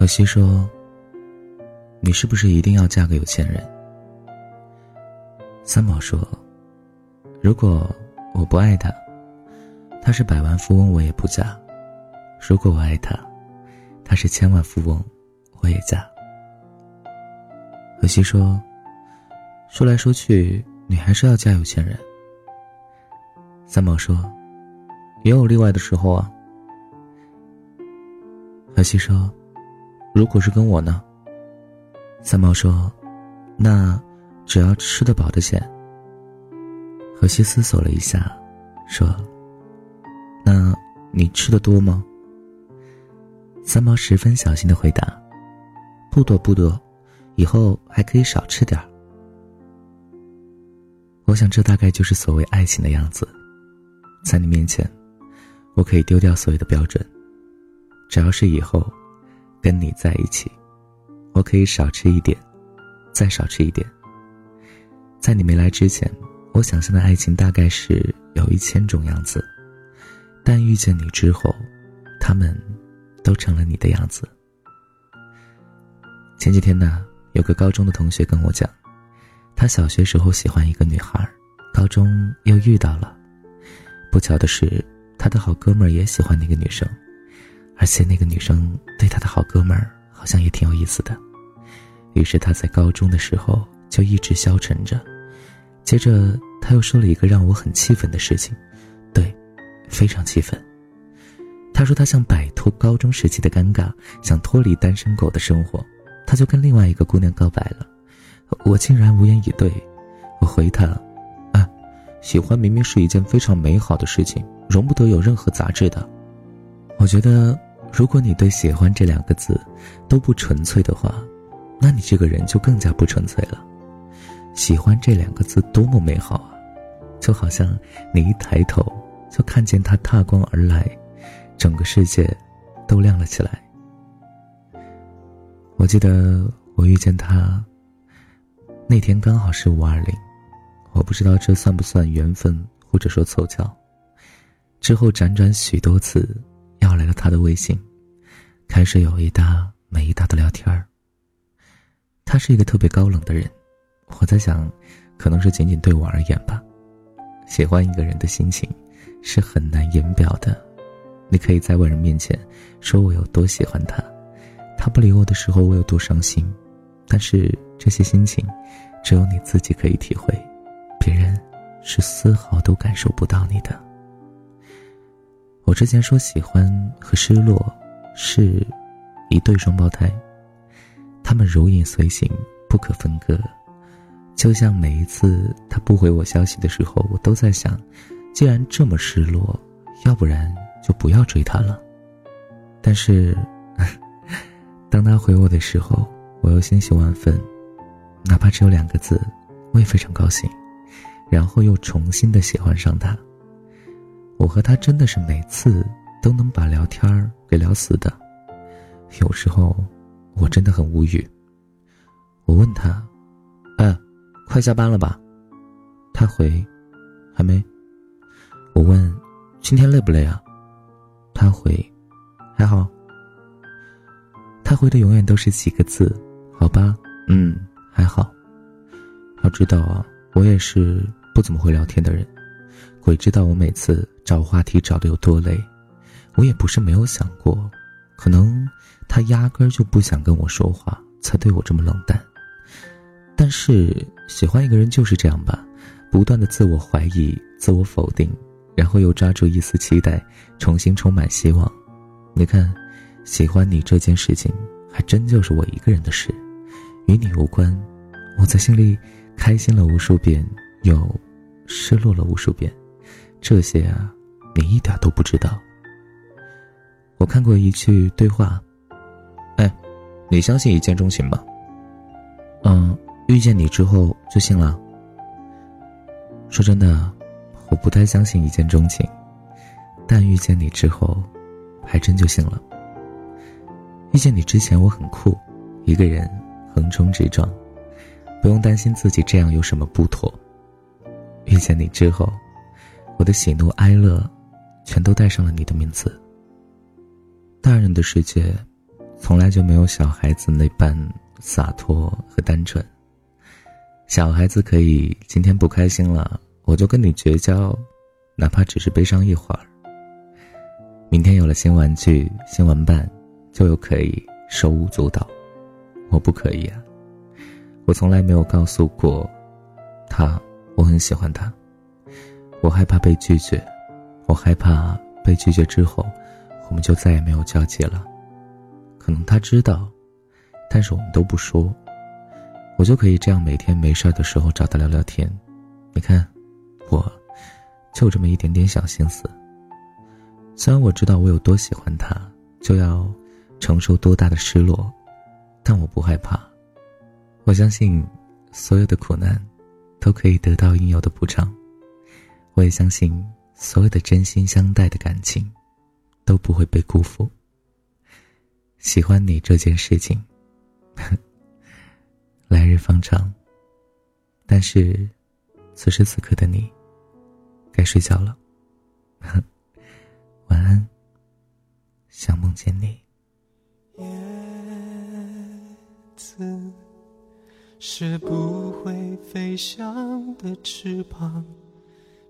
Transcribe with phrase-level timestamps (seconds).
[0.00, 0.66] 何西说
[2.00, 3.62] ：“你是不是一定要嫁个有钱人？”
[5.62, 6.26] 三毛说
[7.42, 7.86] ：“如果
[8.32, 8.90] 我不爱他，
[10.00, 11.54] 他是百万富翁我也不嫁；
[12.40, 13.14] 如果我爱他，
[14.02, 15.04] 他是千万富翁
[15.60, 16.02] 我也嫁。”
[18.00, 18.58] 何西说
[19.68, 21.94] ：“说来说去，你还是要嫁有钱人。”
[23.68, 24.16] 三毛说
[25.24, 26.32] ：“也有例外的时候啊。”
[28.74, 29.30] 何西说
[30.20, 31.02] ：“如果是跟我呢？”
[32.20, 32.92] 三毛说
[33.56, 33.98] ：“那
[34.44, 35.58] 只要吃得饱的钱。”
[37.16, 38.30] 何西思索了一下，
[38.86, 39.16] 说
[40.44, 40.74] ：“那
[41.10, 42.04] 你吃的多吗？”
[43.64, 45.18] 三毛十分小心的回答
[46.12, 46.78] ：“不多不多，
[47.36, 48.86] 以后还可以少吃点儿。”
[51.24, 53.26] 我想，这大概就是所谓爱情的样子。
[54.22, 54.86] 在你面前，
[55.76, 57.02] 我可以丢掉所有的标准。
[58.10, 58.86] 只要是以后
[59.62, 60.50] 跟你在一起，
[61.32, 62.36] 我可以少吃一点，
[63.12, 63.86] 再少吃一点。
[65.20, 66.10] 在你没来之前，
[66.54, 69.44] 我想象的爱情大概是有一千种样子，
[70.42, 71.54] 但遇见你之后，
[72.18, 72.58] 他们
[73.22, 74.26] 都成了你的样子。
[76.38, 78.68] 前几天呢，有个高中的同学跟我讲，
[79.54, 81.28] 他小学时候喜欢一个女孩，
[81.74, 83.14] 高中又遇到了，
[84.10, 84.82] 不巧的是，
[85.18, 86.88] 他的好哥们儿也喜欢那个女生。
[87.80, 91.16] 而且那个女生对他的好哥们儿好像也挺有意思的，
[92.12, 95.00] 于是他在高中的时候就一直消沉着。
[95.82, 98.54] 接着他又说了一个让我很气愤的事情，
[99.14, 99.34] 对，
[99.88, 100.62] 非常气愤。
[101.72, 103.90] 他说他想摆脱高中时期的尴尬，
[104.22, 105.82] 想脱离单身狗的生活，
[106.26, 107.86] 他就跟另外一个姑娘告白了。
[108.66, 109.72] 我竟然无言以对。
[110.42, 110.84] 我回他
[111.52, 111.66] ：“啊，
[112.20, 116.06] 喜欢明明是一件非常美好的事情，容不得有任何杂质的。”
[117.00, 117.58] 我觉得。
[117.92, 119.60] 如果你对“喜欢”这两个字
[120.08, 121.14] 都不纯粹的话，
[121.80, 123.62] 那你这个人就更加不纯粹了。
[124.54, 126.54] 喜欢这两个字多么美好啊，
[127.20, 127.76] 就好像
[128.14, 128.84] 你一抬头
[129.30, 130.88] 就看见他踏光而来，
[131.58, 132.34] 整个世界
[132.86, 133.60] 都亮了起来。
[135.76, 137.64] 我记得我遇见他
[138.86, 140.14] 那天刚好是五二零，
[140.92, 143.68] 我不知道这算不算缘分或者说凑巧。
[144.80, 146.40] 之后辗转许多次。
[147.00, 147.80] 来了他的微信，
[148.68, 150.86] 开始有一搭没一搭的聊天儿。
[152.26, 153.50] 他是一个特别高冷的人，
[154.20, 154.70] 我在想，
[155.16, 156.62] 可能是仅仅对我而言吧。
[157.46, 158.68] 喜欢一个人的心情，
[159.22, 160.62] 是很难言表的。
[161.30, 162.38] 你可以在外人面前
[162.82, 164.04] 说我有多喜欢他，
[164.76, 166.44] 他不理我的时候我有多伤心，
[167.08, 168.46] 但是这些心情，
[169.02, 170.34] 只有你自己可以体会，
[170.98, 171.34] 别人
[171.82, 173.89] 是丝毫都感受不到你的。
[175.70, 176.68] 我之前说喜欢
[177.00, 177.72] 和失落
[178.16, 178.66] 是
[179.28, 180.12] 一对双胞胎，
[181.22, 182.28] 他们如影随形，
[182.68, 183.38] 不可分割。
[184.34, 187.80] 就像每一次他不回我消息的时候，我都在想，
[188.34, 189.56] 既然这么失落，
[190.04, 191.80] 要不然就不要追他了。
[192.82, 193.38] 但是，
[194.90, 196.04] 当他回我的时候，
[196.40, 197.40] 我又欣喜万分，
[198.24, 199.20] 哪怕只有两个字，
[199.72, 200.50] 我也非常高兴，
[201.30, 203.16] 然后又重新的喜欢上他。
[204.40, 205.86] 我和他真的是每次
[206.22, 208.10] 都能把聊天儿给聊死的，
[209.20, 209.76] 有时候
[210.32, 211.28] 我真的很无语。
[212.46, 213.06] 我问他
[213.76, 213.94] ：“哎，
[214.48, 215.20] 快下班了吧？”
[216.14, 216.66] 他回
[217.36, 217.62] ：“还没。”
[218.72, 219.14] 我问
[219.60, 220.40] ：“今天累不累啊？”
[221.34, 221.78] 他回
[222.56, 222.88] ：“还好。”
[224.64, 226.10] 他回的永远都是几个字
[226.58, 226.96] ：“好吧，
[227.28, 227.54] 嗯，
[227.92, 228.32] 还好。”
[229.44, 230.02] 要知道啊，
[230.32, 232.26] 我也是不怎么会聊天的人。
[233.02, 235.58] 鬼知道我每次找话题找的有多累，
[236.36, 237.70] 我也不是没有想过，
[238.16, 238.68] 可能
[239.08, 242.20] 他压根儿就不想跟我说话，才对我这么冷淡。
[243.34, 245.64] 但是喜欢一个人就是这样吧，
[246.10, 248.30] 不断的自我怀疑、自我否定，
[248.76, 250.24] 然后又抓住一丝期待，
[250.58, 251.70] 重新充满希望。
[252.34, 252.72] 你看，
[253.24, 254.52] 喜欢你这件事情，
[254.92, 256.28] 还真就是我一个人的事，
[257.06, 257.76] 与你无关。
[258.38, 258.96] 我在心里
[259.36, 260.46] 开心了无数遍，
[260.82, 261.18] 又
[261.66, 262.72] 失落了无数遍。
[263.40, 264.12] 这些啊，
[264.54, 265.58] 你一点都不知道。
[267.18, 268.60] 我看过一句对话，
[269.56, 269.70] 哎，
[270.28, 271.42] 你相信一见钟情吗？
[272.62, 272.96] 嗯，
[273.28, 274.78] 遇见你之后就信了。
[276.48, 277.10] 说真的，
[277.70, 279.08] 我不太相信一见钟情，
[280.06, 281.22] 但遇见你之后，
[281.84, 282.60] 还真就信了。
[284.12, 285.36] 遇见你之前我很酷，
[285.84, 286.30] 一个人
[286.74, 287.48] 横冲直撞，
[288.42, 290.32] 不用担心自己这样有什么不妥。
[291.46, 292.30] 遇见你之后。
[293.20, 294.18] 我的喜怒哀乐，
[294.82, 296.18] 全都带上了你的名字。
[297.60, 298.50] 大人的世界，
[299.18, 300.96] 从来就没有小孩子那般
[301.38, 302.82] 洒脱和单纯。
[304.06, 307.78] 小孩子可以今天不开心了，我就跟你绝交，
[308.36, 309.60] 哪怕只是悲伤一会儿。
[311.10, 313.06] 明天有了新玩具、新玩伴，
[313.52, 315.28] 就又可以手舞足蹈。
[316.08, 316.82] 我不可以啊！
[317.84, 319.28] 我从来没有告诉过
[320.08, 320.40] 他
[320.74, 321.52] 我很喜欢他。
[322.62, 323.62] 我害怕被拒绝，
[324.26, 326.06] 我害怕被拒绝之后，
[326.68, 328.04] 我们就再也没有交集了。
[328.98, 329.88] 可能他知道，
[330.68, 331.74] 但是我们都不说。
[332.76, 335.30] 我就可以这样每天没事的时候找他聊聊天。
[335.92, 336.26] 你看，
[336.88, 337.10] 我
[337.92, 339.28] 就这么一点点小心思。
[340.54, 342.14] 虽然我知道我有多喜欢他，
[342.60, 343.10] 就要
[343.58, 344.90] 承受多大的失落，
[345.62, 346.40] 但我不害怕。
[347.44, 348.06] 我相信，
[348.52, 349.38] 所有的苦难
[349.98, 351.52] 都可以得到应有的补偿。
[352.60, 353.10] 我也相信，
[353.54, 355.50] 所有的真心相待的感情
[356.26, 357.26] 都不会被辜负。
[358.76, 360.22] 喜欢你这件事情，
[362.48, 363.32] 来日方长。
[364.44, 365.08] 但是，
[365.74, 366.70] 此时此刻的你，
[367.72, 368.36] 该睡觉了。
[370.48, 370.86] 晚安，
[372.10, 373.00] 想梦见你。
[373.96, 374.04] 叶
[376.14, 376.60] 子
[377.78, 381.42] 是不会飞翔的翅膀，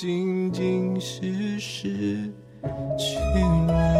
[0.00, 2.32] 仅仅是失
[2.96, 3.99] 去你。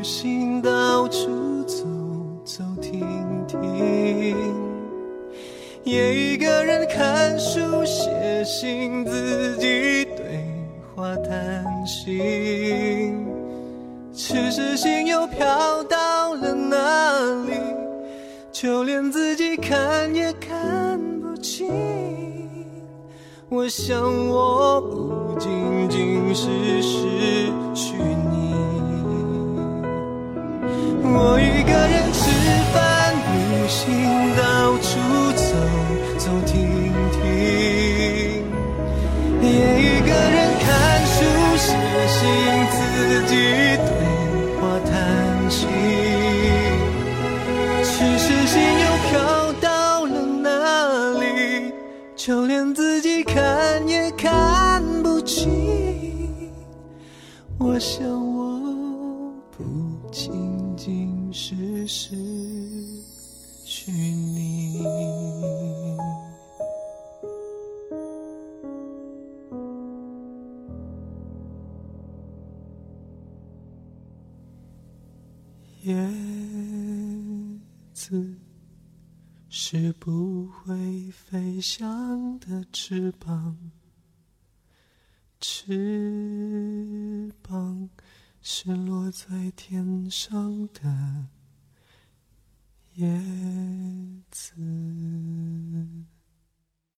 [0.00, 1.84] 旅行、到处走
[2.42, 3.04] 走停
[3.46, 4.34] 停，
[5.84, 10.42] 也一个人看书、写信、自己对
[10.96, 13.26] 话、谈心。
[14.10, 17.60] 只是心又飘到了哪里？
[18.50, 21.68] 就连自己看也看不清。
[23.50, 25.50] 我想，我不仅
[25.90, 28.79] 仅是失去你。
[31.12, 32.20] 我一个人吃
[32.72, 32.78] 饭、
[33.32, 33.36] 旅
[33.68, 33.84] 行，
[34.36, 34.40] 到
[34.78, 34.88] 处
[35.36, 35.42] 走
[36.18, 36.52] 走停
[37.12, 37.18] 停，
[39.42, 39.46] 也
[39.80, 40.66] 一个人看
[41.06, 41.16] 书、
[41.56, 41.68] 写
[42.06, 42.18] 信、
[42.70, 42.78] 自
[43.26, 43.32] 己
[43.86, 43.90] 对
[44.60, 44.90] 话、谈
[45.50, 45.58] 心。
[47.82, 49.10] 其实心又飘
[49.60, 50.48] 到了哪
[51.18, 51.72] 里？
[52.16, 55.50] 就连自己看也看不清。
[57.58, 58.60] 我想，我
[59.50, 59.64] 不
[60.12, 60.49] 清。
[60.82, 62.16] 仅是失
[63.66, 64.82] 去你。
[75.82, 75.94] 叶
[77.92, 78.34] 子
[79.50, 83.54] 是不会飞翔的翅膀，
[85.42, 87.86] 翅膀
[88.42, 91.28] 是落在天上的
[92.94, 93.06] 叶
[94.30, 94.54] 子。